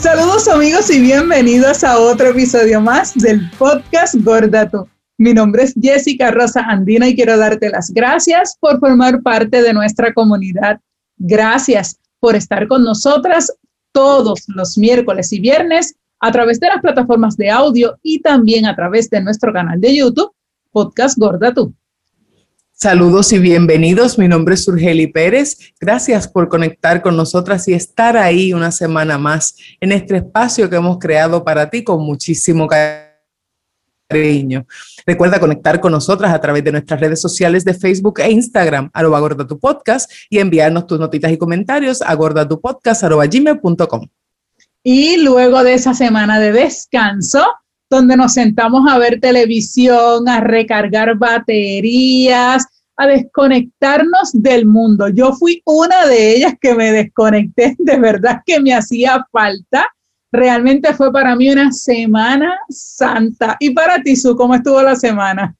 Saludos 0.00 0.46
amigos 0.46 0.90
y 0.90 1.00
bienvenidos 1.00 1.82
a 1.82 1.98
otro 1.98 2.28
episodio 2.28 2.80
más 2.80 3.14
del 3.14 3.50
podcast 3.58 4.14
Gordato. 4.16 4.88
Mi 5.18 5.32
nombre 5.32 5.64
es 5.64 5.74
Jessica 5.80 6.30
Rosa 6.30 6.60
Andina 6.60 7.08
y 7.08 7.16
quiero 7.16 7.36
darte 7.38 7.70
las 7.70 7.90
gracias 7.92 8.56
por 8.60 8.78
formar 8.78 9.22
parte 9.22 9.62
de 9.62 9.72
nuestra 9.72 10.12
comunidad. 10.12 10.80
Gracias 11.16 11.98
por 12.20 12.36
estar 12.36 12.68
con 12.68 12.84
nosotras 12.84 13.52
todos 13.92 14.44
los 14.48 14.76
miércoles 14.76 15.32
y 15.32 15.40
viernes 15.40 15.96
a 16.20 16.30
través 16.30 16.60
de 16.60 16.68
las 16.68 16.82
plataformas 16.82 17.36
de 17.36 17.50
audio 17.50 17.98
y 18.02 18.20
también 18.20 18.66
a 18.66 18.76
través 18.76 19.08
de 19.08 19.22
nuestro 19.22 19.52
canal 19.52 19.80
de 19.80 19.96
YouTube, 19.96 20.32
Podcast 20.70 21.18
Gordato. 21.18 21.72
Saludos 22.78 23.32
y 23.32 23.38
bienvenidos. 23.38 24.18
Mi 24.18 24.28
nombre 24.28 24.54
es 24.54 24.68
Urgeli 24.68 25.06
Pérez. 25.06 25.72
Gracias 25.80 26.28
por 26.28 26.50
conectar 26.50 27.00
con 27.00 27.16
nosotras 27.16 27.66
y 27.68 27.72
estar 27.72 28.18
ahí 28.18 28.52
una 28.52 28.70
semana 28.70 29.16
más 29.16 29.56
en 29.80 29.92
este 29.92 30.18
espacio 30.18 30.68
que 30.68 30.76
hemos 30.76 30.98
creado 30.98 31.42
para 31.42 31.70
ti 31.70 31.82
con 31.82 32.02
muchísimo 32.04 32.68
cariño. 34.10 34.66
Recuerda 35.06 35.40
conectar 35.40 35.80
con 35.80 35.92
nosotras 35.92 36.34
a 36.34 36.40
través 36.42 36.64
de 36.64 36.72
nuestras 36.72 37.00
redes 37.00 37.18
sociales 37.18 37.64
de 37.64 37.72
Facebook 37.72 38.20
e 38.20 38.30
Instagram, 38.30 38.90
arroba 38.92 39.20
gorda 39.20 39.46
tu 39.46 39.58
podcast, 39.58 40.12
y 40.28 40.38
enviarnos 40.38 40.86
tus 40.86 41.00
notitas 41.00 41.32
y 41.32 41.38
comentarios 41.38 42.02
a 42.02 42.14
gordatupodcast.com. 42.14 44.06
Y 44.82 45.16
luego 45.22 45.64
de 45.64 45.72
esa 45.72 45.94
semana 45.94 46.38
de 46.38 46.52
descanso, 46.52 47.42
donde 47.88 48.16
nos 48.16 48.32
sentamos 48.32 48.90
a 48.90 48.98
ver 48.98 49.20
televisión, 49.20 50.28
a 50.28 50.40
recargar 50.40 51.16
baterías, 51.16 52.66
a 52.96 53.06
desconectarnos 53.06 54.32
del 54.32 54.66
mundo. 54.66 55.08
Yo 55.08 55.32
fui 55.34 55.62
una 55.64 56.06
de 56.06 56.36
ellas 56.36 56.54
que 56.60 56.74
me 56.74 56.92
desconecté, 56.92 57.76
de 57.78 57.98
verdad 57.98 58.40
que 58.44 58.60
me 58.60 58.74
hacía 58.74 59.24
falta. 59.30 59.86
Realmente 60.32 60.92
fue 60.94 61.12
para 61.12 61.36
mí 61.36 61.50
una 61.50 61.72
semana 61.72 62.58
santa. 62.68 63.56
¿Y 63.60 63.70
para 63.70 64.02
ti, 64.02 64.16
Su, 64.16 64.34
cómo 64.36 64.54
estuvo 64.54 64.82
la 64.82 64.96
semana? 64.96 65.54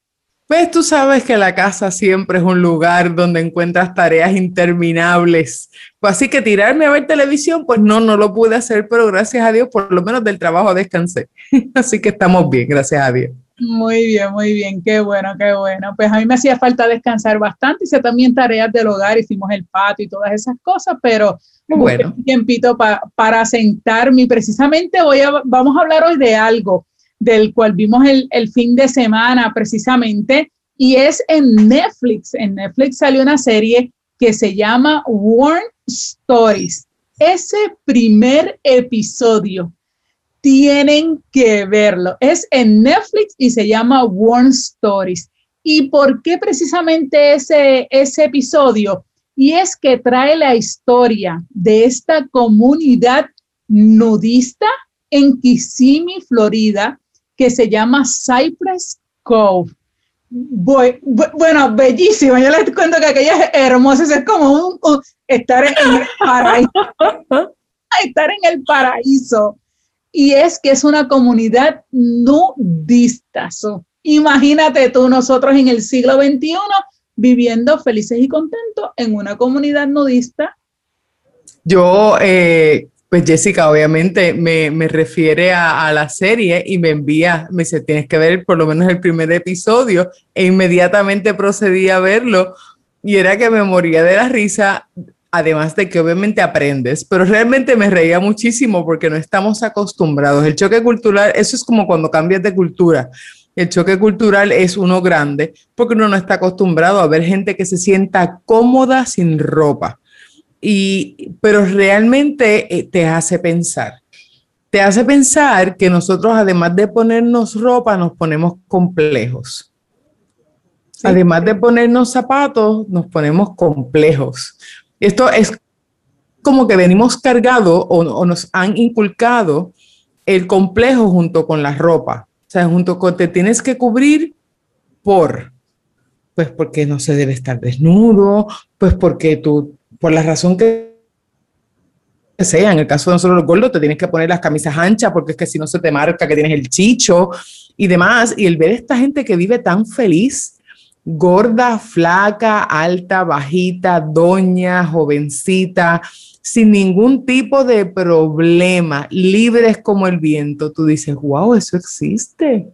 Pues 0.46 0.70
tú 0.70 0.84
sabes 0.84 1.24
que 1.24 1.36
la 1.36 1.56
casa 1.56 1.90
siempre 1.90 2.38
es 2.38 2.44
un 2.44 2.62
lugar 2.62 3.16
donde 3.16 3.40
encuentras 3.40 3.92
tareas 3.94 4.36
interminables. 4.36 5.70
Pues 5.98 6.12
así 6.12 6.28
que 6.28 6.40
tirarme 6.40 6.86
a 6.86 6.90
ver 6.90 7.08
televisión, 7.08 7.66
pues 7.66 7.80
no, 7.80 7.98
no 7.98 8.16
lo 8.16 8.32
pude 8.32 8.54
hacer, 8.54 8.86
pero 8.88 9.08
gracias 9.08 9.44
a 9.44 9.50
Dios, 9.50 9.68
por 9.72 9.92
lo 9.92 10.02
menos 10.02 10.22
del 10.22 10.38
trabajo 10.38 10.72
descansé. 10.72 11.28
Así 11.74 12.00
que 12.00 12.10
estamos 12.10 12.48
bien, 12.48 12.68
gracias 12.68 13.02
a 13.02 13.12
Dios. 13.12 13.32
Muy 13.58 14.06
bien, 14.06 14.32
muy 14.32 14.52
bien, 14.52 14.82
qué 14.84 15.00
bueno, 15.00 15.34
qué 15.36 15.52
bueno. 15.54 15.94
Pues 15.96 16.12
a 16.12 16.18
mí 16.18 16.26
me 16.26 16.34
hacía 16.34 16.58
falta 16.58 16.86
descansar 16.86 17.38
bastante, 17.38 17.84
hice 17.84 17.98
también 18.00 18.34
tareas 18.34 18.70
del 18.70 18.86
hogar, 18.86 19.18
hicimos 19.18 19.50
el 19.50 19.64
patio 19.64 20.04
y 20.04 20.08
todas 20.08 20.30
esas 20.30 20.54
cosas, 20.62 20.96
pero 21.02 21.38
bueno. 21.66 22.12
un 22.16 22.22
tiempito 22.22 22.76
para 23.14 23.44
sentarme 23.46 24.22
y 24.22 24.26
precisamente 24.26 25.02
voy 25.02 25.20
a, 25.20 25.32
vamos 25.44 25.76
a 25.76 25.80
hablar 25.80 26.04
hoy 26.04 26.18
de 26.18 26.36
algo 26.36 26.86
del 27.18 27.52
cual 27.54 27.72
vimos 27.72 28.04
el, 28.30 28.48
fin 28.52 28.74
de 28.76 28.88
semana 28.88 29.52
precisamente, 29.54 30.52
y 30.76 30.96
es 30.96 31.22
en 31.28 31.68
Netflix. 31.68 32.34
En 32.34 32.56
Netflix 32.56 32.98
salió 32.98 33.22
una 33.22 33.38
serie 33.38 33.92
que 34.18 34.32
se 34.32 34.54
llama 34.54 35.02
Warn 35.06 35.64
Stories. 35.86 36.86
Ese 37.18 37.56
primer 37.84 38.60
episodio 38.62 39.72
tienen 40.40 41.22
que 41.32 41.64
verlo. 41.64 42.16
Es 42.20 42.46
en 42.50 42.82
Netflix 42.82 43.34
y 43.38 43.50
se 43.50 43.66
llama 43.66 44.04
Warn 44.04 44.48
Stories. 44.48 45.30
¿Y 45.62 45.88
por 45.88 46.22
qué 46.22 46.38
precisamente 46.38 47.34
ese, 47.34 47.88
ese 47.90 48.24
episodio? 48.24 49.04
Y 49.34 49.52
es 49.52 49.76
que 49.76 49.98
trae 49.98 50.36
la 50.36 50.54
historia 50.54 51.44
de 51.50 51.84
esta 51.84 52.26
comunidad 52.28 53.26
nudista 53.68 54.66
en 55.10 55.40
Kissimmee, 55.40 56.20
Florida, 56.20 57.00
que 57.36 57.50
se 57.50 57.68
llama 57.68 58.04
Cypress 58.04 58.98
Cove. 59.22 59.72
bueno, 60.28 61.74
bellísimo. 61.74 62.38
Yo 62.38 62.50
les 62.50 62.74
cuento 62.74 62.98
que 62.98 63.06
aquella 63.06 63.44
es 63.44 63.50
hermosa, 63.52 64.02
es 64.02 64.24
como 64.24 64.78
un, 64.80 65.00
estar 65.26 65.64
en 65.64 65.74
el 65.78 66.06
paraíso. 66.18 66.70
estar 68.04 68.30
en 68.30 68.52
el 68.52 68.64
paraíso. 68.64 69.58
Y 70.12 70.32
es 70.32 70.58
que 70.62 70.70
es 70.70 70.82
una 70.82 71.08
comunidad 71.08 71.84
nudista. 71.90 73.48
imagínate 74.02 74.88
tú, 74.90 75.08
nosotros 75.08 75.54
en 75.54 75.68
el 75.68 75.82
siglo 75.82 76.14
XXI 76.14 76.56
viviendo 77.16 77.78
felices 77.78 78.18
y 78.20 78.28
contentos 78.28 78.90
en 78.96 79.14
una 79.14 79.36
comunidad 79.36 79.86
nudista. 79.86 80.56
Yo 81.64 82.16
eh, 82.20 82.88
pues 83.08 83.24
Jessica 83.24 83.70
obviamente 83.70 84.34
me, 84.34 84.88
refiere 84.88 85.52
a, 85.52 85.92
la 85.92 86.08
serie 86.08 86.62
y 86.66 86.78
me 86.78 86.90
envía, 86.90 87.46
me 87.52 87.62
dice, 87.62 87.80
tienes 87.80 88.08
que 88.08 88.18
ver 88.18 88.44
por 88.44 88.58
lo 88.58 88.66
menos 88.66 88.88
el 88.88 89.00
primer 89.00 89.30
episodio 89.30 90.10
e 90.34 90.46
inmediatamente 90.46 91.34
procedí 91.34 91.88
a 91.88 92.00
verlo 92.00 92.54
y 93.02 93.16
era 93.16 93.36
que 93.38 93.48
me 93.48 93.62
moría 93.62 94.02
de 94.02 94.16
la 94.16 94.28
risa, 94.28 94.88
además 95.30 95.76
de 95.76 95.88
que 95.88 96.00
obviamente 96.00 96.42
aprendes, 96.42 97.04
pero 97.04 97.24
realmente 97.24 97.76
me 97.76 97.88
reía 97.88 98.18
muchísimo 98.18 98.84
porque 98.84 99.08
no 99.08 99.16
estamos 99.16 99.62
acostumbrados. 99.62 100.44
El 100.44 100.56
choque 100.56 100.82
cultural, 100.82 101.30
eso 101.36 101.54
es 101.54 101.62
como 101.62 101.86
cuando 101.86 102.10
cambias 102.10 102.42
de 102.42 102.54
cultura. 102.54 103.08
El 103.54 103.68
choque 103.68 103.96
cultural 103.98 104.50
es 104.50 104.76
uno 104.76 105.00
grande 105.00 105.54
porque 105.76 105.94
uno 105.94 106.08
no 106.08 106.16
está 106.16 106.34
acostumbrado 106.34 107.00
a 107.00 107.06
ver 107.06 107.22
gente 107.22 107.54
que 107.54 107.64
se 107.64 107.78
sienta 107.78 108.40
cómoda 108.44 109.06
sin 109.06 109.38
ropa 109.38 110.00
y, 110.60 111.34
pero 111.40 111.64
realmente 111.64 112.74
eh, 112.74 112.84
te 112.84 113.06
hace 113.06 113.38
pensar. 113.38 114.00
Te 114.70 114.80
hace 114.80 115.04
pensar 115.04 115.76
que 115.76 115.88
nosotros, 115.88 116.32
además 116.34 116.74
de 116.74 116.88
ponernos 116.88 117.54
ropa, 117.54 117.96
nos 117.96 118.12
ponemos 118.12 118.54
complejos. 118.66 119.72
Además 121.02 121.44
de 121.44 121.54
ponernos 121.54 122.10
zapatos, 122.10 122.88
nos 122.88 123.06
ponemos 123.06 123.54
complejos. 123.54 124.58
Esto 124.98 125.30
es 125.30 125.52
como 126.42 126.66
que 126.66 126.76
venimos 126.76 127.16
cargados 127.16 127.86
o, 127.88 127.98
o, 128.00 128.26
nos 128.26 128.48
han 128.52 128.76
inculcado 128.76 129.72
el 130.24 130.46
complejo 130.46 131.08
junto 131.10 131.46
con 131.46 131.62
la 131.62 131.74
ropa. 131.74 132.28
O 132.42 132.50
sea, 132.50 132.66
junto 132.66 132.98
con 132.98 133.16
te 133.16 133.28
tienes 133.28 133.62
que 133.62 133.76
cubrir 133.76 134.34
por, 135.02 135.52
pues 136.34 136.50
porque 136.50 136.86
no 136.86 136.98
se 136.98 137.14
debe 137.14 137.32
estar 137.32 137.60
desnudo, 137.60 138.46
pues 138.78 138.94
porque 138.94 139.36
tú 139.36 139.76
por 139.98 140.12
la 140.12 140.22
razón 140.22 140.56
que 140.56 140.96
sea, 142.38 142.72
en 142.72 142.78
el 142.78 142.86
caso 142.86 143.10
de 143.10 143.14
nosotros 143.14 143.36
los 143.36 143.46
gordos, 143.46 143.72
te 143.72 143.80
tienes 143.80 143.98
que 143.98 144.08
poner 144.08 144.28
las 144.28 144.40
camisas 144.40 144.76
anchas 144.76 145.10
porque 145.12 145.32
es 145.32 145.38
que 145.38 145.46
si 145.46 145.58
no 145.58 145.66
se 145.66 145.78
te 145.78 145.90
marca 145.90 146.28
que 146.28 146.34
tienes 146.34 146.52
el 146.52 146.68
chicho 146.68 147.30
y 147.76 147.86
demás. 147.86 148.34
Y 148.36 148.46
el 148.46 148.56
ver 148.56 148.72
esta 148.72 148.96
gente 148.96 149.24
que 149.24 149.36
vive 149.36 149.58
tan 149.58 149.86
feliz, 149.86 150.58
gorda, 151.04 151.78
flaca, 151.78 152.62
alta, 152.64 153.24
bajita, 153.24 154.00
doña, 154.00 154.84
jovencita, 154.84 156.02
sin 156.42 156.70
ningún 156.70 157.24
tipo 157.24 157.64
de 157.64 157.86
problema, 157.86 159.06
libres 159.10 159.78
como 159.78 160.06
el 160.06 160.18
viento, 160.18 160.72
tú 160.72 160.84
dices, 160.84 161.14
wow, 161.14 161.54
eso 161.54 161.76
existe. 161.76 162.68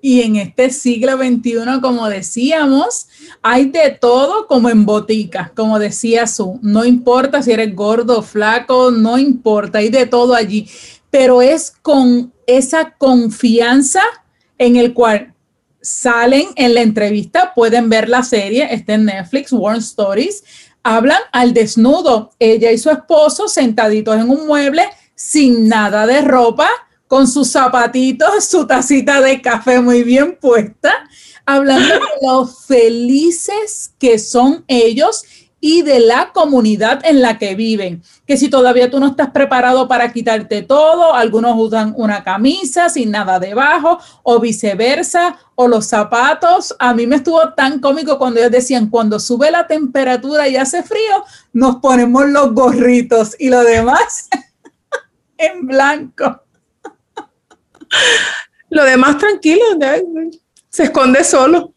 Y 0.00 0.22
en 0.22 0.36
este 0.36 0.70
siglo 0.70 1.16
XXI, 1.16 1.80
como 1.82 2.08
decíamos, 2.08 3.08
hay 3.42 3.66
de 3.66 3.90
todo 3.90 4.46
como 4.46 4.70
en 4.70 4.86
botica, 4.86 5.52
como 5.56 5.78
decía 5.78 6.26
su. 6.26 6.58
No 6.62 6.84
importa 6.84 7.42
si 7.42 7.52
eres 7.52 7.74
gordo 7.74 8.18
o 8.18 8.22
flaco, 8.22 8.90
no 8.90 9.18
importa, 9.18 9.78
hay 9.78 9.88
de 9.88 10.06
todo 10.06 10.34
allí. 10.34 10.68
Pero 11.10 11.42
es 11.42 11.72
con 11.82 12.32
esa 12.46 12.92
confianza 12.92 14.02
en 14.56 14.76
el 14.76 14.94
cual 14.94 15.34
salen 15.80 16.48
en 16.56 16.74
la 16.74 16.82
entrevista, 16.82 17.52
pueden 17.54 17.88
ver 17.88 18.08
la 18.08 18.22
serie, 18.22 18.72
está 18.72 18.94
en 18.94 19.06
Netflix, 19.06 19.52
Warm 19.52 19.78
Stories, 19.78 20.44
hablan 20.82 21.20
al 21.32 21.54
desnudo, 21.54 22.30
ella 22.38 22.70
y 22.72 22.78
su 22.78 22.90
esposo 22.90 23.48
sentaditos 23.48 24.16
en 24.16 24.28
un 24.30 24.46
mueble 24.46 24.84
sin 25.14 25.68
nada 25.68 26.06
de 26.06 26.20
ropa 26.20 26.68
con 27.08 27.26
sus 27.26 27.50
zapatitos, 27.50 28.44
su 28.48 28.66
tacita 28.66 29.20
de 29.20 29.42
café 29.42 29.80
muy 29.80 30.04
bien 30.04 30.38
puesta, 30.40 30.92
hablando 31.44 31.94
de 31.94 32.00
lo 32.22 32.46
felices 32.46 33.92
que 33.98 34.18
son 34.18 34.64
ellos 34.68 35.24
y 35.60 35.82
de 35.82 35.98
la 35.98 36.30
comunidad 36.32 37.00
en 37.04 37.20
la 37.20 37.38
que 37.38 37.54
viven. 37.54 38.02
Que 38.26 38.36
si 38.36 38.48
todavía 38.48 38.90
tú 38.90 39.00
no 39.00 39.08
estás 39.08 39.30
preparado 39.30 39.88
para 39.88 40.12
quitarte 40.12 40.62
todo, 40.62 41.14
algunos 41.14 41.54
usan 41.56 41.94
una 41.96 42.22
camisa 42.22 42.88
sin 42.88 43.10
nada 43.10 43.40
debajo 43.40 43.98
o 44.22 44.38
viceversa, 44.38 45.36
o 45.56 45.66
los 45.66 45.86
zapatos. 45.86 46.76
A 46.78 46.94
mí 46.94 47.08
me 47.08 47.16
estuvo 47.16 47.52
tan 47.54 47.80
cómico 47.80 48.18
cuando 48.18 48.38
ellos 48.38 48.52
decían, 48.52 48.88
cuando 48.88 49.18
sube 49.18 49.50
la 49.50 49.66
temperatura 49.66 50.46
y 50.48 50.56
hace 50.56 50.84
frío, 50.84 51.24
nos 51.52 51.76
ponemos 51.76 52.28
los 52.28 52.54
gorritos 52.54 53.34
y 53.38 53.48
lo 53.48 53.64
demás 53.64 54.28
en 55.38 55.66
blanco. 55.66 56.42
Lo 58.70 58.84
demás 58.84 59.18
tranquilo, 59.18 59.64
se 60.68 60.84
esconde 60.84 61.24
solo. 61.24 61.72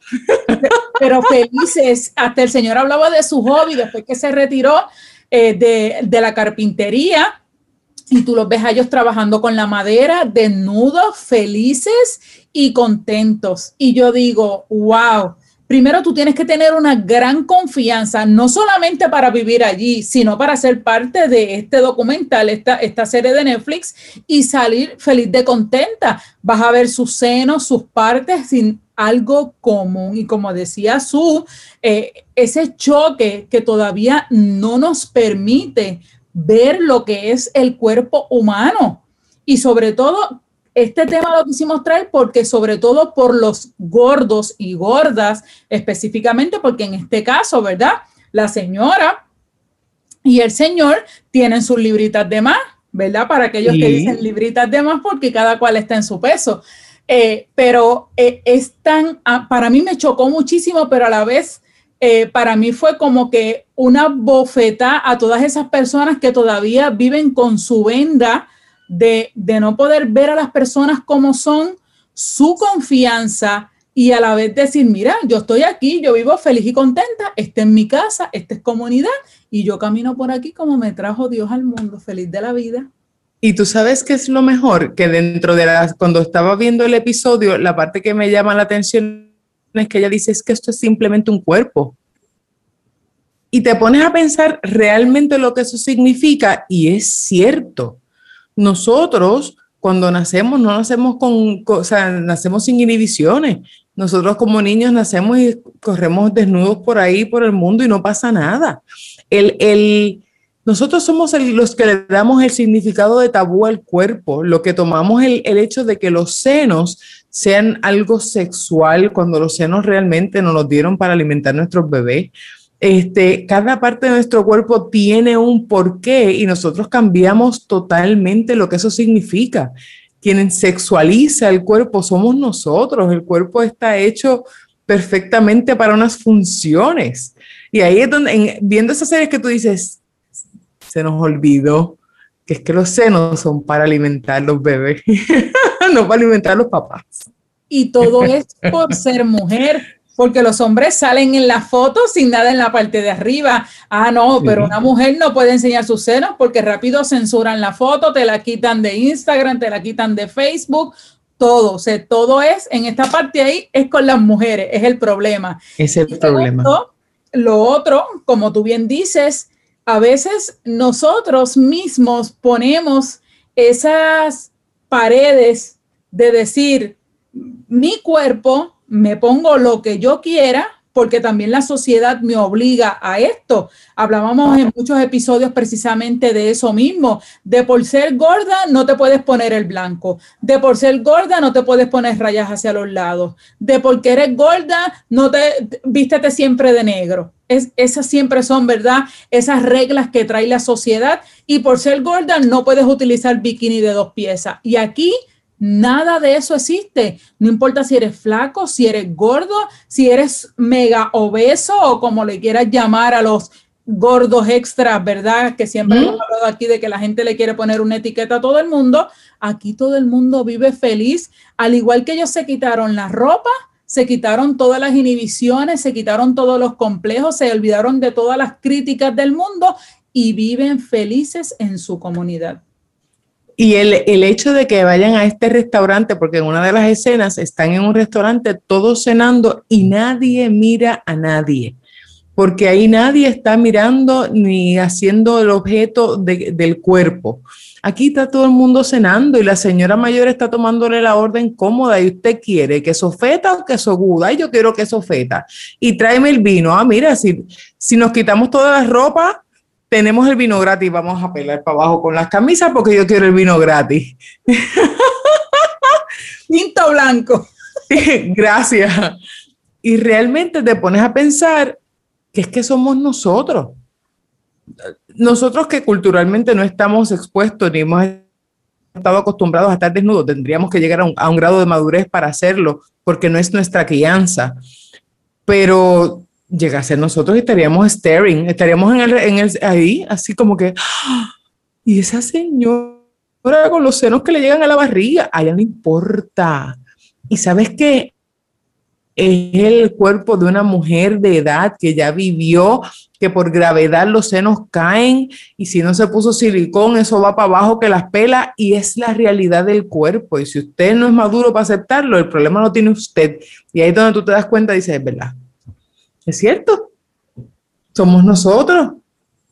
Pero 0.99 1.21
felices, 1.23 2.11
hasta 2.15 2.43
el 2.43 2.49
señor 2.49 2.77
hablaba 2.77 3.09
de 3.09 3.23
su 3.23 3.41
hobby 3.41 3.75
después 3.75 4.03
que 4.05 4.15
se 4.15 4.31
retiró 4.31 4.75
eh, 5.29 5.53
de, 6.03 6.21
la 6.21 6.33
carpintería 6.33 7.41
y 8.09 8.23
tú 8.23 8.35
los 8.35 8.49
ves 8.49 8.63
a 8.63 8.71
ellos 8.71 8.89
trabajando 8.89 9.39
con 9.41 9.55
la 9.55 9.67
madera, 9.67 10.25
desnudos, 10.25 11.17
felices 11.17 12.19
y 12.51 12.73
contentos. 12.73 13.73
Y 13.77 13.93
yo 13.93 14.11
digo, 14.11 14.65
wow, 14.69 15.35
primero 15.71 16.03
tú 16.03 16.13
tienes 16.13 16.35
que 16.35 16.43
tener 16.43 16.73
una 16.73 16.95
gran 16.95 17.45
confianza, 17.45 18.25
no 18.25 18.49
solamente 18.49 19.07
para 19.07 19.29
vivir 19.29 19.63
allí, 19.63 20.03
sino 20.03 20.37
para 20.37 20.57
ser 20.57 20.83
parte 20.83 21.29
de 21.29 21.55
este 21.55 21.77
documental, 21.77 22.49
esta, 22.49 23.05
serie 23.05 23.31
de 23.31 23.45
Netflix 23.45 23.95
y 24.27 24.43
salir 24.43 24.97
feliz 24.97 25.31
de 25.31 25.45
contenta. 25.45 26.21
Vas 26.41 26.59
a 26.59 26.71
ver 26.71 26.89
sus 26.89 27.15
senos, 27.15 27.67
sus 27.67 27.83
partes 27.83 28.49
sin 28.49 28.81
algo 28.97 29.55
común. 29.61 30.17
Y 30.17 30.25
como 30.25 30.53
decía 30.53 30.99
Su, 30.99 31.45
eh, 31.81 32.25
ese 32.35 32.75
choque 32.75 33.47
que 33.49 33.61
todavía 33.61 34.27
no 34.29 34.77
nos 34.77 35.05
permite 35.05 36.01
ver 36.33 36.79
lo 36.81 37.05
que 37.05 37.31
es 37.31 37.49
el 37.53 37.77
cuerpo 37.77 38.27
humano. 38.29 39.05
Y 39.45 39.55
sobre 39.55 39.93
todo, 39.93 40.41
este 40.73 41.05
tema 41.05 41.35
lo 41.37 41.45
quisimos 41.45 41.83
traer 41.83 42.09
porque 42.11 42.45
sobre 42.45 42.77
todo 42.77 43.13
por 43.13 43.35
los 43.35 43.71
gordos 43.77 44.55
y 44.57 44.73
gordas, 44.73 45.43
específicamente 45.69 46.59
porque 46.59 46.85
en 46.85 46.93
este 46.93 47.23
caso, 47.23 47.61
¿verdad? 47.61 48.03
La 48.31 48.47
señora 48.47 49.25
y 50.23 50.39
el 50.39 50.51
señor 50.51 51.03
tienen 51.31 51.61
sus 51.61 51.77
libritas 51.77 52.29
de 52.29 52.41
más, 52.41 52.59
¿verdad? 52.91 53.27
Para 53.27 53.45
aquellos 53.45 53.73
que 53.73 53.87
dicen 53.87 54.23
libritas 54.23 54.69
de 54.69 54.81
más 54.81 55.01
porque 55.01 55.31
cada 55.31 55.59
cual 55.59 55.75
está 55.77 55.95
en 55.95 56.03
su 56.03 56.19
peso. 56.19 56.63
Eh, 57.07 57.49
pero 57.55 58.09
eh, 58.15 58.41
es 58.45 58.73
tan, 58.81 59.19
ah, 59.25 59.47
para 59.49 59.69
mí 59.69 59.81
me 59.81 59.97
chocó 59.97 60.29
muchísimo, 60.29 60.87
pero 60.87 61.07
a 61.07 61.09
la 61.09 61.25
vez 61.25 61.61
eh, 61.99 62.27
para 62.27 62.55
mí 62.55 62.71
fue 62.71 62.97
como 62.97 63.29
que 63.29 63.65
una 63.75 64.07
bofeta 64.07 65.01
a 65.03 65.17
todas 65.17 65.43
esas 65.43 65.67
personas 65.67 66.19
que 66.19 66.31
todavía 66.31 66.89
viven 66.89 67.33
con 67.33 67.57
su 67.59 67.83
venda 67.83 68.47
de, 68.91 69.31
de 69.35 69.59
no 69.61 69.77
poder 69.77 70.07
ver 70.07 70.29
a 70.29 70.35
las 70.35 70.51
personas 70.51 70.99
como 71.05 71.33
son, 71.33 71.77
su 72.13 72.55
confianza 72.55 73.71
y 73.93 74.11
a 74.11 74.19
la 74.19 74.35
vez 74.35 74.53
decir, 74.53 74.85
mira, 74.85 75.15
yo 75.25 75.37
estoy 75.37 75.63
aquí, 75.63 76.01
yo 76.01 76.13
vivo 76.13 76.37
feliz 76.37 76.65
y 76.65 76.73
contenta, 76.73 77.31
esta 77.37 77.61
es 77.61 77.67
mi 77.67 77.87
casa, 77.87 78.29
esta 78.33 78.55
es 78.55 78.61
comunidad 78.61 79.09
y 79.49 79.63
yo 79.63 79.79
camino 79.79 80.17
por 80.17 80.29
aquí 80.29 80.51
como 80.51 80.77
me 80.77 80.91
trajo 80.91 81.29
Dios 81.29 81.51
al 81.51 81.63
mundo, 81.63 81.99
feliz 82.01 82.29
de 82.29 82.41
la 82.41 82.51
vida. 82.51 82.89
Y 83.39 83.53
tú 83.53 83.65
sabes 83.65 84.03
qué 84.03 84.13
es 84.13 84.27
lo 84.27 84.41
mejor, 84.41 84.93
que 84.93 85.07
dentro 85.07 85.55
de 85.55 85.65
las, 85.65 85.93
cuando 85.93 86.19
estaba 86.19 86.55
viendo 86.57 86.83
el 86.83 86.93
episodio, 86.93 87.57
la 87.57 87.75
parte 87.75 88.01
que 88.01 88.13
me 88.13 88.29
llama 88.29 88.53
la 88.55 88.63
atención 88.63 89.31
es 89.73 89.87
que 89.87 89.99
ella 89.99 90.09
dice 90.09 90.31
es 90.31 90.43
que 90.43 90.51
esto 90.51 90.71
es 90.71 90.79
simplemente 90.79 91.31
un 91.31 91.41
cuerpo. 91.41 91.95
Y 93.49 93.61
te 93.61 93.75
pones 93.75 94.03
a 94.03 94.11
pensar 94.11 94.59
realmente 94.63 95.37
lo 95.37 95.53
que 95.53 95.61
eso 95.61 95.77
significa 95.77 96.65
y 96.67 96.89
es 96.89 97.09
cierto. 97.09 98.00
Nosotros 98.55 99.55
cuando 99.81 100.11
nacemos 100.11 100.59
no 100.59 100.77
nacemos 100.77 101.17
con, 101.17 101.63
o 101.65 101.83
sea, 101.83 102.11
nacemos 102.11 102.63
sin 102.63 102.79
inhibiciones. 102.79 103.57
Nosotros 103.95 104.37
como 104.37 104.61
niños 104.61 104.93
nacemos 104.93 105.37
y 105.39 105.59
corremos 105.81 106.33
desnudos 106.33 106.77
por 106.85 106.99
ahí, 106.99 107.25
por 107.25 107.43
el 107.43 107.51
mundo 107.51 107.83
y 107.83 107.87
no 107.87 108.01
pasa 108.01 108.31
nada. 108.31 108.83
El, 109.29 109.57
el, 109.59 110.23
nosotros 110.65 111.03
somos 111.03 111.33
los 111.33 111.75
que 111.75 111.85
le 111.87 112.05
damos 112.07 112.43
el 112.43 112.51
significado 112.51 113.19
de 113.19 113.29
tabú 113.29 113.65
al 113.65 113.81
cuerpo, 113.81 114.43
lo 114.43 114.61
que 114.61 114.73
tomamos 114.73 115.23
el, 115.23 115.41
el 115.45 115.57
hecho 115.57 115.83
de 115.83 115.97
que 115.97 116.11
los 116.11 116.35
senos 116.35 116.99
sean 117.29 117.79
algo 117.81 118.19
sexual 118.19 119.11
cuando 119.11 119.39
los 119.39 119.55
senos 119.55 119.83
realmente 119.83 120.43
nos 120.43 120.53
los 120.53 120.69
dieron 120.69 120.95
para 120.97 121.13
alimentar 121.13 121.55
nuestros 121.55 121.89
bebés. 121.89 122.29
Este, 122.81 123.45
cada 123.45 123.79
parte 123.79 124.07
de 124.07 124.13
nuestro 124.13 124.43
cuerpo 124.43 124.89
tiene 124.89 125.37
un 125.37 125.67
porqué 125.67 126.31
y 126.31 126.47
nosotros 126.47 126.87
cambiamos 126.87 127.67
totalmente 127.67 128.55
lo 128.55 128.67
que 128.67 128.77
eso 128.77 128.89
significa. 128.89 129.71
Quien 130.19 130.49
sexualiza 130.49 131.49
el 131.49 131.63
cuerpo 131.63 132.01
somos 132.01 132.35
nosotros. 132.35 133.13
El 133.13 133.23
cuerpo 133.23 133.61
está 133.61 133.97
hecho 133.99 134.45
perfectamente 134.87 135.75
para 135.75 135.93
unas 135.93 136.17
funciones. 136.17 137.35
Y 137.71 137.81
ahí 137.81 137.99
es 137.99 138.09
donde, 138.09 138.57
viendo 138.63 138.93
esas 138.93 139.09
series 139.09 139.29
que 139.29 139.39
tú 139.39 139.47
dices, 139.47 140.01
se 140.79 141.03
nos 141.03 141.21
olvidó 141.21 141.99
que 142.47 142.55
es 142.55 142.61
que 142.61 142.73
los 142.73 142.89
senos 142.89 143.39
son 143.39 143.61
para 143.61 143.83
alimentar 143.83 144.41
los 144.41 144.59
bebés. 144.59 145.03
no 145.93 146.07
para 146.07 146.19
alimentar 146.19 146.53
a 146.53 146.55
los 146.55 146.67
papás. 146.67 147.03
Y 147.69 147.91
todo 147.91 148.23
es 148.23 148.47
por 148.71 148.93
ser 148.95 149.23
mujer, 149.23 150.00
porque 150.21 150.43
los 150.43 150.61
hombres 150.61 150.93
salen 150.93 151.33
en 151.33 151.47
la 151.47 151.61
foto 151.61 152.01
sin 152.05 152.29
nada 152.29 152.51
en 152.51 152.59
la 152.59 152.71
parte 152.71 153.01
de 153.01 153.09
arriba. 153.09 153.67
Ah, 153.89 154.11
no, 154.11 154.39
pero 154.45 154.65
una 154.65 154.79
mujer 154.79 155.17
no 155.17 155.33
puede 155.33 155.51
enseñar 155.51 155.83
sus 155.83 156.03
senos 156.03 156.35
porque 156.37 156.61
rápido 156.61 157.03
censuran 157.03 157.59
la 157.59 157.73
foto, 157.73 158.13
te 158.13 158.23
la 158.23 158.43
quitan 158.43 158.83
de 158.83 158.95
Instagram, 158.97 159.57
te 159.57 159.67
la 159.71 159.81
quitan 159.81 160.13
de 160.13 160.27
Facebook, 160.27 160.93
todo, 161.39 161.73
o 161.73 161.79
sea, 161.79 162.05
todo 162.05 162.39
es 162.43 162.67
en 162.69 162.85
esta 162.85 163.05
parte 163.05 163.41
ahí 163.41 163.67
es 163.73 163.89
con 163.89 164.05
las 164.05 164.21
mujeres, 164.21 164.67
es 164.71 164.83
el 164.83 164.99
problema. 164.99 165.59
Es 165.75 165.97
el 165.97 166.19
problema. 166.19 166.63
lo 167.31 167.59
otro, 167.59 168.05
como 168.23 168.53
tú 168.53 168.61
bien 168.61 168.87
dices, 168.87 169.49
a 169.85 169.97
veces 169.97 170.59
nosotros 170.63 171.57
mismos 171.57 172.29
ponemos 172.29 173.21
esas 173.55 174.51
paredes 174.87 175.79
de 176.11 176.31
decir, 176.31 176.97
mi 177.33 177.99
cuerpo, 178.03 178.75
me 178.91 179.15
pongo 179.15 179.57
lo 179.57 179.81
que 179.81 179.99
yo 179.99 180.19
quiera, 180.19 180.67
porque 180.91 181.21
también 181.21 181.49
la 181.49 181.61
sociedad 181.61 182.19
me 182.19 182.35
obliga 182.35 182.99
a 183.01 183.19
esto. 183.19 183.69
Hablábamos 183.95 184.57
en 184.57 184.69
muchos 184.75 184.99
episodios 184.99 185.53
precisamente 185.53 186.33
de 186.33 186.49
eso 186.49 186.73
mismo, 186.73 187.21
de 187.45 187.63
por 187.63 187.85
ser 187.85 188.17
gorda 188.17 188.65
no 188.69 188.85
te 188.85 188.95
puedes 188.95 189.23
poner 189.23 189.53
el 189.53 189.63
blanco, 189.63 190.19
de 190.41 190.59
por 190.59 190.75
ser 190.75 191.01
gorda 191.01 191.39
no 191.39 191.53
te 191.53 191.63
puedes 191.63 191.87
poner 191.87 192.19
rayas 192.19 192.49
hacia 192.49 192.73
los 192.73 192.91
lados, 192.91 193.35
de 193.59 193.79
porque 193.79 194.11
eres 194.11 194.35
gorda 194.35 195.05
no 195.09 195.31
te 195.31 195.69
vístete 195.85 196.29
siempre 196.29 196.73
de 196.73 196.83
negro. 196.83 197.31
Es, 197.47 197.71
esas 197.77 198.07
siempre 198.07 198.43
son, 198.43 198.67
¿verdad? 198.67 199.03
Esas 199.29 199.63
reglas 199.63 200.09
que 200.09 200.25
trae 200.25 200.47
la 200.47 200.59
sociedad 200.59 201.21
y 201.45 201.59
por 201.59 201.79
ser 201.79 202.01
gorda 202.01 202.39
no 202.39 202.65
puedes 202.65 202.83
utilizar 202.83 203.41
bikini 203.41 203.79
de 203.79 203.91
dos 203.91 204.11
piezas. 204.11 204.59
Y 204.63 204.75
aquí 204.75 205.13
Nada 205.63 206.19
de 206.19 206.37
eso 206.37 206.55
existe. 206.55 207.19
No 207.37 207.47
importa 207.47 207.83
si 207.83 207.95
eres 207.95 208.17
flaco, 208.17 208.65
si 208.65 208.87
eres 208.87 209.15
gordo, 209.15 209.53
si 209.87 210.09
eres 210.09 210.55
mega 210.57 211.11
obeso 211.13 211.75
o 211.83 211.99
como 211.99 212.25
le 212.25 212.39
quieras 212.39 212.71
llamar 212.71 213.13
a 213.13 213.21
los 213.21 213.51
gordos 213.85 214.49
extras, 214.49 215.03
¿verdad? 215.03 215.55
Que 215.55 215.67
siempre 215.67 215.99
hemos 215.99 216.19
hablado 216.19 216.47
aquí 216.47 216.65
de 216.65 216.79
que 216.79 216.89
la 216.89 216.97
gente 216.97 217.23
le 217.23 217.35
quiere 217.35 217.53
poner 217.53 217.79
una 217.79 217.97
etiqueta 217.97 218.37
a 218.37 218.41
todo 218.41 218.57
el 218.57 218.69
mundo. 218.69 219.07
Aquí 219.39 219.75
todo 219.75 219.97
el 219.97 220.07
mundo 220.07 220.43
vive 220.43 220.71
feliz, 220.71 221.29
al 221.57 221.75
igual 221.75 222.05
que 222.05 222.13
ellos 222.13 222.31
se 222.31 222.47
quitaron 222.47 222.95
la 222.95 223.07
ropa, 223.07 223.51
se 223.85 224.07
quitaron 224.07 224.57
todas 224.57 224.79
las 224.79 224.95
inhibiciones, 224.95 225.79
se 225.81 225.93
quitaron 225.93 226.33
todos 226.33 226.59
los 226.59 226.73
complejos, 226.75 227.37
se 227.37 227.51
olvidaron 227.51 227.99
de 227.99 228.11
todas 228.11 228.35
las 228.35 228.53
críticas 228.61 229.15
del 229.15 229.33
mundo 229.33 229.75
y 230.11 230.33
viven 230.33 230.79
felices 230.79 231.55
en 231.59 231.77
su 231.77 231.99
comunidad. 231.99 232.63
Y 233.61 233.75
el, 233.75 233.93
el, 234.07 234.23
hecho 234.23 234.53
de 234.53 234.65
que 234.65 234.83
vayan 234.83 235.13
a 235.13 235.23
este 235.23 235.47
restaurante, 235.47 236.15
porque 236.15 236.39
en 236.39 236.45
una 236.45 236.65
de 236.65 236.71
las 236.71 236.89
escenas 236.89 237.37
están 237.37 237.73
en 237.73 237.83
un 237.83 237.93
restaurante 237.93 238.55
todos 238.55 239.03
cenando 239.03 239.65
y 239.69 239.83
nadie 239.83 240.49
mira 240.49 241.03
a 241.05 241.15
nadie, 241.15 241.75
porque 242.33 242.67
ahí 242.67 242.87
nadie 242.87 243.27
está 243.27 243.57
mirando 243.57 244.27
ni 244.29 244.79
haciendo 244.79 245.39
el 245.39 245.51
objeto 245.51 246.17
del 246.17 246.81
cuerpo. 246.81 247.41
Aquí 247.83 248.07
está 248.07 248.27
todo 248.31 248.45
el 248.45 248.51
mundo 248.51 248.83
cenando 248.83 249.37
y 249.37 249.43
la 249.43 249.55
señora 249.55 249.95
mayor 249.95 250.27
está 250.27 250.49
tomándole 250.49 250.99
la 250.99 251.13
orden 251.13 251.53
cómoda 251.53 251.99
y 251.99 252.07
usted 252.07 252.39
quiere 252.41 252.81
queso 252.81 253.11
feta 253.11 253.53
o 253.53 253.63
queso 253.63 253.95
guda 253.95 254.33
y 254.33 254.37
yo 254.37 254.49
quiero 254.49 254.73
queso 254.73 255.03
feta 255.03 255.45
y 255.79 255.95
tráeme 255.95 256.31
el 256.31 256.39
vino. 256.39 256.73
Ah, 256.73 256.83
mira, 256.83 257.15
si, 257.15 257.45
si 257.77 257.95
nos 257.95 258.11
quitamos 258.11 258.49
toda 258.49 258.81
la 258.81 258.87
ropa, 258.87 259.43
tenemos 259.91 260.25
el 260.29 260.37
vino 260.37 260.57
gratis, 260.57 260.89
vamos 260.89 261.21
a 261.21 261.33
pelar 261.33 261.63
para 261.63 261.75
abajo 261.75 262.01
con 262.01 262.15
las 262.15 262.29
camisas 262.29 262.71
porque 262.73 262.95
yo 262.95 263.05
quiero 263.05 263.25
el 263.25 263.33
vino 263.33 263.59
gratis. 263.59 264.15
Tinto 266.47 266.91
blanco. 266.91 267.45
Gracias. 268.27 268.89
Y 269.81 269.97
realmente 269.97 270.63
te 270.63 270.77
pones 270.77 271.01
a 271.01 271.13
pensar 271.13 271.77
que 272.31 272.39
es 272.39 272.47
que 272.47 272.63
somos 272.63 272.95
nosotros. 272.95 273.71
Nosotros 275.09 275.67
que 275.67 275.83
culturalmente 275.83 276.55
no 276.55 276.63
estamos 276.63 277.11
expuestos 277.11 277.69
ni 277.69 277.81
hemos 277.81 278.05
estado 278.93 279.17
acostumbrados 279.17 279.71
a 279.71 279.73
estar 279.73 279.91
desnudos, 279.91 280.25
tendríamos 280.25 280.69
que 280.69 280.79
llegar 280.79 281.01
a 281.01 281.03
un, 281.03 281.13
a 281.17 281.29
un 281.29 281.35
grado 281.35 281.59
de 281.59 281.65
madurez 281.65 282.07
para 282.09 282.27
hacerlo 282.27 282.79
porque 283.03 283.29
no 283.29 283.37
es 283.37 283.53
nuestra 283.53 283.85
crianza. 283.85 284.55
Pero 285.43 286.25
llegase 286.51 286.95
a 286.95 286.97
nosotros 286.97 287.37
estaríamos 287.37 287.91
staring, 287.91 288.49
estaríamos 288.49 288.93
en 288.93 289.01
el, 289.01 289.17
en 289.17 289.39
el, 289.39 289.51
ahí, 289.61 290.05
así 290.09 290.33
como 290.33 290.57
que, 290.57 290.73
y 291.85 291.99
esa 291.99 292.21
señora 292.21 293.01
con 293.69 293.83
los 293.83 293.95
senos 293.95 294.21
que 294.21 294.31
le 294.31 294.41
llegan 294.41 294.61
a 294.61 294.67
la 294.67 294.75
barriga, 294.75 295.29
a 295.31 295.41
ella 295.41 295.55
no 295.55 295.61
importa. 295.61 296.77
Y 297.27 297.37
sabes 297.37 297.71
que 297.71 298.13
es 299.15 299.53
el 299.53 299.93
cuerpo 299.93 300.37
de 300.37 300.45
una 300.45 300.63
mujer 300.63 301.19
de 301.19 301.37
edad 301.37 301.73
que 301.77 301.93
ya 301.93 302.11
vivió, 302.11 302.81
que 303.19 303.29
por 303.29 303.51
gravedad 303.51 304.07
los 304.07 304.29
senos 304.29 304.59
caen 304.71 305.29
y 305.57 305.65
si 305.65 305.81
no 305.81 305.93
se 305.93 306.07
puso 306.07 306.33
silicón, 306.33 306.97
eso 306.97 307.21
va 307.21 307.35
para 307.35 307.47
abajo 307.47 307.79
que 307.79 307.89
las 307.89 308.09
pela 308.09 308.53
y 308.57 308.73
es 308.73 308.97
la 308.97 309.13
realidad 309.13 309.65
del 309.65 309.87
cuerpo. 309.87 310.39
Y 310.39 310.45
si 310.45 310.59
usted 310.59 310.95
no 310.95 311.07
es 311.07 311.13
maduro 311.13 311.51
para 311.51 311.63
aceptarlo, 311.63 312.17
el 312.17 312.29
problema 312.29 312.61
lo 312.61 312.71
tiene 312.71 312.89
usted. 312.89 313.39
Y 313.73 313.81
ahí 313.81 313.89
es 313.89 313.95
donde 313.95 314.13
tú 314.13 314.23
te 314.23 314.31
das 314.31 314.45
cuenta 314.45 314.73
y 314.73 314.77
dices, 314.77 314.95
es 314.95 315.03
verdad, 315.03 315.33
es 316.25 316.37
cierto, 316.37 316.91
somos 317.93 318.23
nosotros 318.23 318.93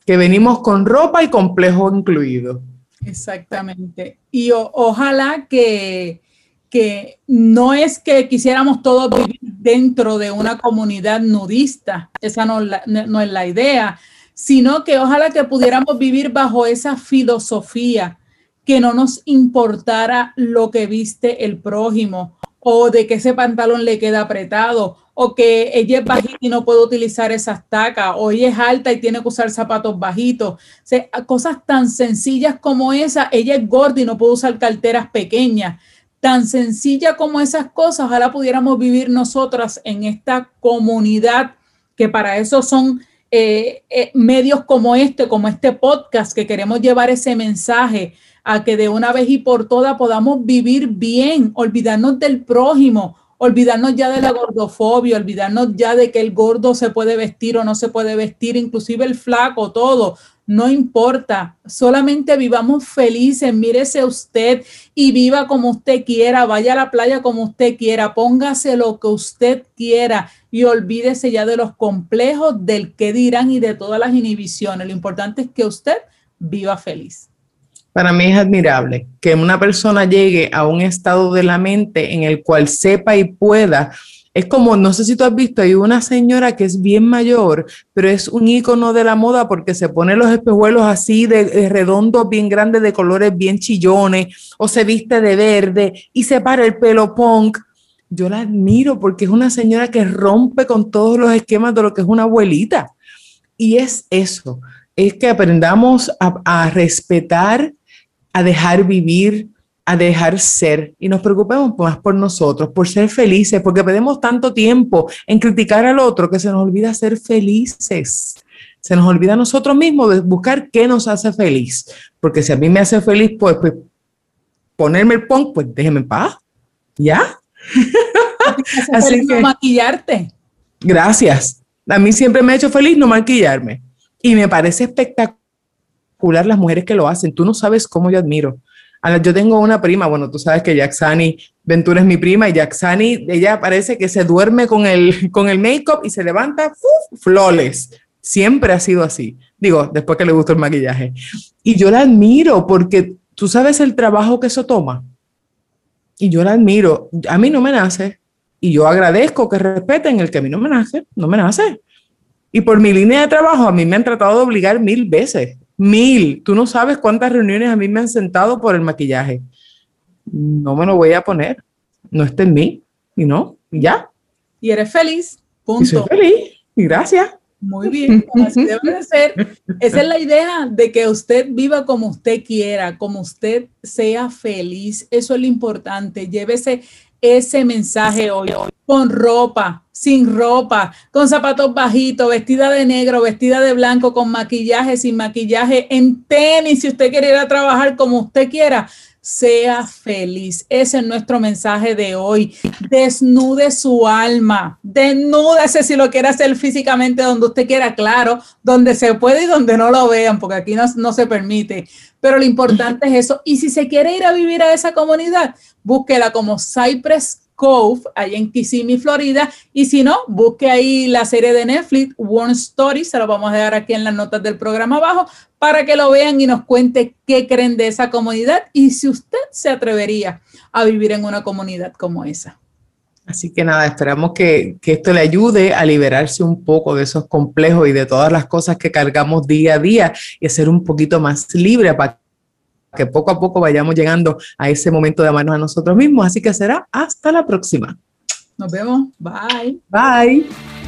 que 0.06 0.18
venimos 0.18 0.62
con 0.62 0.86
ropa 0.86 1.24
y 1.24 1.30
complejo 1.30 1.94
incluido. 1.96 2.62
Exactamente. 3.06 4.18
Y 4.32 4.52
ojalá 4.52 5.48
que, 5.48 6.22
que 6.70 7.20
no 7.28 7.74
es 7.74 8.00
que 8.00 8.28
quisiéramos 8.28 8.82
todos 8.82 9.10
vivir 9.10 9.40
dentro 9.42 10.18
de 10.18 10.32
una 10.32 10.58
comunidad 10.58 11.22
nudista, 11.22 12.10
esa 12.22 12.46
no, 12.46 12.60
no 12.60 13.22
es 13.22 13.32
la 13.32 13.46
idea, 13.46 14.00
sino 14.34 14.84
que 14.84 14.98
ojalá 14.98 15.32
que 15.32 15.44
pudiéramos 15.44 16.00
vivir 16.00 16.32
bajo 16.32 16.66
esa 16.66 16.96
filosofía, 16.96 18.18
que 18.66 18.80
no 18.80 18.94
nos 18.94 19.22
importara 19.26 20.34
lo 20.36 20.72
que 20.72 20.88
viste 20.88 21.46
el 21.46 21.58
prójimo 21.58 22.39
o 22.60 22.90
de 22.90 23.08
que 23.08 23.16
ese 23.16 23.34
pantalón 23.34 23.86
le 23.86 24.00
queda 24.00 24.22
apretado 24.22 24.98
o 25.22 25.36
que 25.36 25.72
ella 25.74 26.00
es 26.00 26.06
bajita 26.06 26.38
y 26.40 26.48
no 26.48 26.64
puede 26.64 26.82
utilizar 26.82 27.30
esas 27.34 27.68
tacas, 27.68 28.14
o 28.16 28.32
ella 28.32 28.48
es 28.48 28.58
alta 28.58 28.90
y 28.90 29.02
tiene 29.02 29.22
que 29.22 29.28
usar 29.28 29.50
zapatos 29.50 30.00
bajitos. 30.00 30.54
O 30.54 31.26
cosas 31.26 31.58
tan 31.66 31.90
sencillas 31.90 32.58
como 32.62 32.94
esa, 32.94 33.28
ella 33.34 33.56
es 33.56 33.68
gorda 33.68 34.00
y 34.00 34.06
no 34.06 34.18
puede 34.18 34.32
usar 34.32 34.58
carteras 34.58 35.10
pequeñas. 35.10 35.82
Tan 36.22 36.48
sencilla 36.48 37.18
como 37.18 37.42
esas 37.42 37.70
cosas, 37.70 38.06
ojalá 38.06 38.32
pudiéramos 38.32 38.80
vivir 38.80 39.10
nosotras 39.10 39.82
en 39.84 40.06
esta 40.06 40.52
comunidad, 40.62 41.56
que 41.98 42.08
para 42.08 42.38
eso 42.38 42.62
son 42.62 43.02
eh, 43.30 43.84
eh, 43.90 44.12
medios 44.14 44.64
como 44.64 44.96
este, 44.96 45.28
como 45.28 45.50
este 45.50 45.74
podcast, 45.74 46.32
que 46.32 46.48
queremos 46.48 46.80
llevar 46.80 47.10
ese 47.10 47.36
mensaje 47.36 48.14
a 48.44 48.64
que 48.64 48.78
de 48.78 48.90
una 48.90 49.12
vez 49.12 49.30
y 49.30 49.40
por 49.40 49.68
todas 49.68 49.96
podamos 49.98 50.46
vivir 50.46 50.88
bien, 50.88 51.52
olvidarnos 51.56 52.20
del 52.20 52.44
prójimo, 52.44 53.16
olvidarnos 53.40 53.96
ya 53.96 54.10
de 54.12 54.22
la 54.22 54.32
gordofobia, 54.32 55.18
olvidarnos 55.18 55.70
ya 55.76 55.96
de 55.96 56.12
que 56.12 56.20
el 56.20 56.34
gordo 56.34 56.76
se 56.76 56.90
puede 56.90 57.16
vestir 57.16 57.58
o 57.58 57.64
no 57.64 57.74
se 57.74 57.88
puede 57.88 58.16
vestir, 58.16 58.58
inclusive 58.58 59.06
el 59.06 59.16
flaco, 59.16 59.72
todo. 59.72 60.18
No 60.46 60.70
importa, 60.70 61.58
solamente 61.66 62.36
vivamos 62.36 62.86
felices, 62.86 63.54
mírese 63.54 64.04
usted 64.04 64.66
y 64.94 65.12
viva 65.14 65.48
como 65.48 65.70
usted 65.70 66.04
quiera, 66.04 66.46
vaya 66.46 66.74
a 66.74 66.76
la 66.76 66.92
playa 66.92 67.22
como 67.22 67.44
usted 67.44 67.78
quiera, 67.78 68.14
póngase 68.14 68.76
lo 68.76 69.00
que 69.00 69.08
usted 69.08 69.64
quiera 69.78 70.30
y 70.52 70.66
olvídese 70.66 71.32
ya 71.32 71.46
de 71.46 71.56
los 71.56 71.76
complejos, 71.76 72.66
del 72.66 72.94
qué 72.96 73.14
dirán 73.14 73.52
y 73.52 73.60
de 73.60 73.74
todas 73.74 74.00
las 74.00 74.14
inhibiciones. 74.14 74.86
Lo 74.86 74.94
importante 74.94 75.44
es 75.44 75.50
que 75.52 75.66
usted 75.66 75.98
viva 76.40 76.76
feliz. 76.78 77.29
Para 78.00 78.14
mí 78.14 78.32
es 78.32 78.38
admirable 78.38 79.08
que 79.20 79.36
una 79.36 79.60
persona 79.60 80.06
llegue 80.06 80.50
a 80.54 80.66
un 80.66 80.80
estado 80.80 81.34
de 81.34 81.44
la 81.44 81.58
mente 81.58 82.14
en 82.14 82.24
el 82.24 82.44
cual 82.44 82.70
sepa 82.70 83.18
y 83.18 83.26
pueda. 83.26 83.92
Es 84.34 84.46
como, 84.46 84.78
no 84.78 84.94
sé 84.94 85.04
si 85.04 85.18
tú 85.18 85.26
has 85.26 85.36
visto, 85.36 85.62
hay 85.62 85.74
una 85.74 86.00
señora 86.00 86.56
que 86.56 86.64
es 86.64 86.82
bien 86.82 87.06
mayor, 87.06 87.66
pero 87.94 88.08
es 88.08 88.30
un 88.30 88.48
ícono 88.48 88.94
de 88.94 89.04
la 89.04 89.18
moda 89.18 89.50
porque 89.50 89.76
se 89.76 89.90
pone 89.90 90.16
los 90.16 90.32
espejuelos 90.32 90.84
así 90.84 91.26
de, 91.26 91.68
redondos, 91.68 92.30
bien 92.30 92.48
grandes, 92.48 92.82
de 92.84 92.94
colores 92.94 93.36
bien 93.36 93.60
chillones, 93.60 94.54
o 94.58 94.70
se 94.70 94.86
viste 94.86 95.20
de 95.20 95.36
verde 95.36 96.06
y 96.14 96.24
se 96.24 96.40
para 96.40 96.66
el 96.66 96.78
pelo 96.78 97.14
punk. 97.14 97.58
Yo 98.10 98.30
la 98.30 98.40
admiro 98.40 98.98
porque 98.98 99.26
es 99.26 99.30
una 99.30 99.50
señora 99.50 99.90
que 99.90 100.06
rompe 100.06 100.66
con 100.66 100.90
todos 100.90 101.20
los 101.20 101.34
esquemas 101.34 101.76
de 101.76 101.82
lo 101.82 101.94
que 101.94 102.00
es 102.00 102.08
una 102.08 102.24
abuelita. 102.24 102.94
Y 103.58 103.76
es 103.76 104.08
eso, 104.10 104.62
es 104.96 105.16
que 105.16 105.28
aprendamos 105.28 106.10
a 106.18 106.70
respetar 106.70 107.74
a 108.40 108.44
dejar 108.44 108.86
vivir, 108.86 109.50
a 109.86 109.98
dejar 109.98 110.40
ser 110.40 110.94
y 110.98 111.10
nos 111.10 111.20
preocupemos 111.22 111.74
más 111.78 111.98
por 111.98 112.16
nosotros, 112.16 112.70
por 112.70 112.88
ser 112.88 113.10
felices, 113.10 113.62
porque 113.62 113.84
perdemos 113.84 114.22
tanto 114.22 114.54
tiempo 114.54 115.10
en 115.28 115.40
criticar 115.40 115.86
al 115.86 116.00
otro 116.00 116.30
que 116.30 116.40
se 116.40 116.50
nos 116.50 116.64
olvida 116.64 116.94
ser 116.94 117.20
felices. 117.20 118.36
Se 118.80 118.96
nos 118.96 119.06
olvida 119.06 119.34
a 119.34 119.36
nosotros 119.36 119.76
mismos 119.76 120.12
de 120.12 120.22
buscar 120.22 120.70
qué 120.72 120.88
nos 120.88 121.08
hace 121.08 121.34
feliz. 121.34 121.86
Porque 122.20 122.42
si 122.42 122.54
a 122.54 122.56
mí 122.56 122.70
me 122.70 122.80
hace 122.80 123.02
feliz, 123.02 123.32
pues, 123.38 123.58
pues 123.60 123.74
ponerme 124.78 125.16
el 125.16 125.28
punk, 125.28 125.54
pues 125.54 125.68
déjeme 125.76 126.00
en 126.00 126.08
paz. 126.08 126.38
¿Ya? 126.96 127.38
Así 128.94 129.28
que 129.28 129.42
maquillarte. 129.42 130.32
Gracias. 130.80 131.62
A 131.90 132.00
mí 132.00 132.14
siempre 132.14 132.42
me 132.42 132.54
ha 132.54 132.56
hecho 132.56 132.70
feliz 132.70 132.98
no 132.98 133.06
maquillarme. 133.06 133.82
Y 134.22 134.34
me 134.36 134.48
parece 134.48 134.86
espectacular 134.86 135.40
las 136.22 136.58
mujeres 136.58 136.86
que 136.86 136.96
lo 136.96 137.08
hacen. 137.08 137.34
Tú 137.34 137.46
no 137.46 137.54
sabes 137.54 137.88
cómo 137.88 138.12
yo 138.12 138.20
admiro. 138.20 138.60
Yo 139.22 139.34
tengo 139.34 139.60
una 139.60 139.82
prima, 139.82 140.08
bueno, 140.08 140.30
tú 140.30 140.38
sabes 140.40 140.62
que 140.62 140.76
Jacksani 140.76 141.38
Ventura 141.64 142.02
es 142.02 142.06
mi 142.06 142.18
prima 142.18 142.50
y 142.50 142.54
Jacksani, 142.54 143.26
ella 143.30 143.60
parece 143.60 143.98
que 143.98 144.10
se 144.10 144.26
duerme 144.26 144.68
con 144.68 144.86
el, 144.86 145.32
con 145.32 145.48
el 145.48 145.60
make-up 145.60 146.02
y 146.04 146.10
se 146.10 146.24
levanta 146.24 146.74
flores. 147.22 147.92
Siempre 148.22 148.74
ha 148.74 148.80
sido 148.80 149.04
así. 149.04 149.38
Digo, 149.58 149.90
después 149.94 150.18
que 150.18 150.26
le 150.26 150.34
gusta 150.34 150.52
el 150.52 150.60
maquillaje. 150.60 151.14
Y 151.64 151.78
yo 151.78 151.90
la 151.90 152.02
admiro 152.02 152.68
porque 152.68 153.16
tú 153.36 153.48
sabes 153.48 153.80
el 153.80 153.96
trabajo 153.96 154.40
que 154.40 154.48
eso 154.48 154.66
toma. 154.66 155.04
Y 156.18 156.30
yo 156.30 156.44
la 156.44 156.54
admiro. 156.54 157.10
A 157.30 157.38
mí 157.38 157.50
no 157.50 157.62
me 157.62 157.72
nace. 157.72 158.20
Y 158.60 158.74
yo 158.74 158.88
agradezco 158.88 159.48
que 159.48 159.58
respeten 159.58 160.20
el 160.20 160.30
que 160.30 160.40
a 160.40 160.42
mí 160.42 160.50
no 160.50 160.60
me 160.60 160.70
nace. 160.70 161.06
No 161.16 161.28
me 161.30 161.38
nace. 161.38 161.80
Y 162.52 162.62
por 162.62 162.80
mi 162.82 162.92
línea 162.92 163.22
de 163.22 163.28
trabajo, 163.28 163.68
a 163.68 163.72
mí 163.72 163.86
me 163.86 163.96
han 163.96 164.04
tratado 164.04 164.38
de 164.38 164.44
obligar 164.44 164.80
mil 164.82 165.06
veces 165.06 165.58
Mil. 165.80 166.44
Tú 166.44 166.56
no 166.56 166.68
sabes 166.68 166.98
cuántas 166.98 167.32
reuniones 167.32 167.70
a 167.70 167.76
mí 167.78 167.88
me 167.88 168.02
han 168.02 168.10
sentado 168.10 168.60
por 168.60 168.76
el 168.76 168.82
maquillaje. 168.82 169.42
No 170.26 170.76
me 170.76 170.86
lo 170.86 170.98
voy 170.98 171.14
a 171.14 171.22
poner. 171.22 171.64
No 172.12 172.26
está 172.26 172.44
en 172.44 172.54
mí. 172.54 172.84
Y 173.16 173.24
no, 173.24 173.58
ya. 173.72 174.10
Y 174.60 174.72
eres 174.72 174.92
feliz. 174.92 175.40
Punto. 175.64 175.84
Y 175.84 175.88
soy 175.88 176.04
feliz. 176.10 176.34
Y 176.76 176.84
gracias. 176.84 177.36
Muy 177.62 177.90
bien, 177.90 178.26
así 178.46 178.66
debe 178.66 179.04
ser. 179.04 179.58
Esa 179.82 180.02
es 180.02 180.08
la 180.08 180.18
idea 180.18 180.68
de 180.72 180.92
que 180.94 181.08
usted 181.08 181.48
viva 181.50 181.86
como 181.86 182.08
usted 182.08 182.44
quiera, 182.44 182.98
como 182.98 183.20
usted 183.20 183.68
sea 183.84 184.30
feliz. 184.30 185.08
Eso 185.12 185.36
es 185.36 185.42
lo 185.42 185.48
importante. 185.48 186.28
Llévese 186.28 186.84
ese 187.22 187.66
mensaje 187.66 188.32
hoy, 188.32 188.52
con 188.86 189.10
ropa, 189.10 189.84
sin 189.92 190.36
ropa, 190.36 190.94
con 191.12 191.28
zapatos 191.28 191.74
bajitos, 191.74 192.30
vestida 192.30 192.70
de 192.70 192.86
negro, 192.86 193.22
vestida 193.22 193.60
de 193.60 193.74
blanco, 193.74 194.14
con 194.14 194.32
maquillaje, 194.32 194.96
sin 194.98 195.18
maquillaje, 195.18 195.88
en 195.94 196.24
tenis, 196.24 196.82
si 196.82 196.88
usted 196.88 197.10
quiere 197.12 197.30
ir 197.30 197.36
a 197.36 197.48
trabajar 197.48 197.96
como 197.96 198.20
usted 198.20 198.50
quiera, 198.50 198.90
sea 199.30 199.86
feliz. 199.86 200.66
Ese 200.70 200.98
es 200.98 201.06
nuestro 201.06 201.40
mensaje 201.40 201.94
de 201.94 202.16
hoy. 202.16 202.58
Desnude 202.90 203.70
su 203.70 204.08
alma, 204.08 204.80
desnúdese 204.82 205.84
si 205.84 205.96
lo 205.96 206.10
quiere 206.10 206.30
hacer 206.30 206.56
físicamente 206.56 207.22
donde 207.22 207.46
usted 207.46 207.68
quiera, 207.68 207.94
claro, 207.94 208.42
donde 208.64 208.96
se 208.96 209.14
puede 209.14 209.44
y 209.44 209.46
donde 209.46 209.78
no 209.78 209.92
lo 209.92 210.08
vean, 210.08 210.40
porque 210.40 210.56
aquí 210.56 210.74
no, 210.74 210.84
no 210.96 211.14
se 211.14 211.28
permite. 211.28 211.88
Pero 212.20 212.40
lo 212.40 212.44
importante 212.44 213.08
es 213.08 213.26
eso. 213.26 213.42
Y 213.46 213.58
si 213.58 213.70
se 213.70 213.88
quiere 213.88 214.18
ir 214.18 214.26
a 214.26 214.34
vivir 214.34 214.64
a 214.64 214.74
esa 214.74 214.94
comunidad, 214.94 215.54
búsquela 215.84 216.32
como 216.32 216.58
Cypress 216.58 217.42
Cove, 217.60 218.04
ahí 218.16 218.36
en 218.36 218.50
Kissimmee, 218.54 218.98
Florida. 218.98 219.52
Y 219.74 219.84
si 219.84 220.02
no, 220.02 220.20
busque 220.30 220.72
ahí 220.72 221.08
la 221.08 221.26
serie 221.26 221.52
de 221.52 221.66
Netflix, 221.66 222.16
One 222.18 222.54
Story, 222.54 223.04
se 223.04 223.18
lo 223.18 223.28
vamos 223.28 223.52
a 223.52 223.56
dejar 223.56 223.74
aquí 223.74 223.94
en 223.94 224.06
las 224.06 224.14
notas 224.14 224.42
del 224.42 224.58
programa 224.58 224.96
abajo, 224.96 225.30
para 225.60 225.86
que 225.86 225.98
lo 225.98 226.10
vean 226.10 226.40
y 226.40 226.48
nos 226.48 226.64
cuente 226.64 227.16
qué 227.28 227.48
creen 227.48 227.76
de 227.76 227.88
esa 227.88 228.10
comunidad 228.10 228.64
y 228.72 228.92
si 228.92 229.10
usted 229.10 229.40
se 229.52 229.68
atrevería 229.68 230.40
a 230.72 230.86
vivir 230.86 231.12
en 231.12 231.26
una 231.26 231.44
comunidad 231.44 231.92
como 231.92 232.24
esa. 232.24 232.58
Así 233.26 233.52
que 233.52 233.66
nada, 233.66 233.86
esperamos 233.86 234.32
que, 234.34 234.78
que, 234.82 234.94
esto 234.94 235.12
le 235.12 235.20
ayude 235.20 235.74
a 235.74 235.84
liberarse 235.84 236.44
un 236.44 236.64
poco 236.64 236.96
de 236.96 237.04
esos 237.04 237.28
complejos 237.28 237.90
y 237.90 237.92
de 237.92 238.06
todas 238.06 238.32
las 238.32 238.46
cosas 238.46 238.78
que 238.78 238.90
cargamos 238.90 239.46
día 239.46 239.74
a 239.74 239.80
día 239.80 240.14
y 240.40 240.48
a 240.48 240.50
ser 240.50 240.70
un 240.70 240.86
poquito 240.86 241.20
más 241.20 241.54
libre 241.54 241.94
para 241.94 242.20
que 242.96 243.06
poco 243.06 243.32
a 243.32 243.40
poco 243.40 243.60
vayamos 243.60 243.96
llegando 243.96 244.38
a 244.58 244.70
ese 244.70 244.92
momento 244.92 245.24
de 245.24 245.30
amarnos 245.30 245.56
a 245.56 245.60
nosotros 245.60 245.96
mismos. 245.96 246.26
Así 246.26 246.42
que 246.42 246.54
será 246.54 246.88
hasta 246.92 247.32
la 247.32 247.46
próxima. 247.46 247.98
Nos 248.58 248.72
vemos. 248.72 249.10
Bye. 249.18 249.80
Bye. 249.90 250.79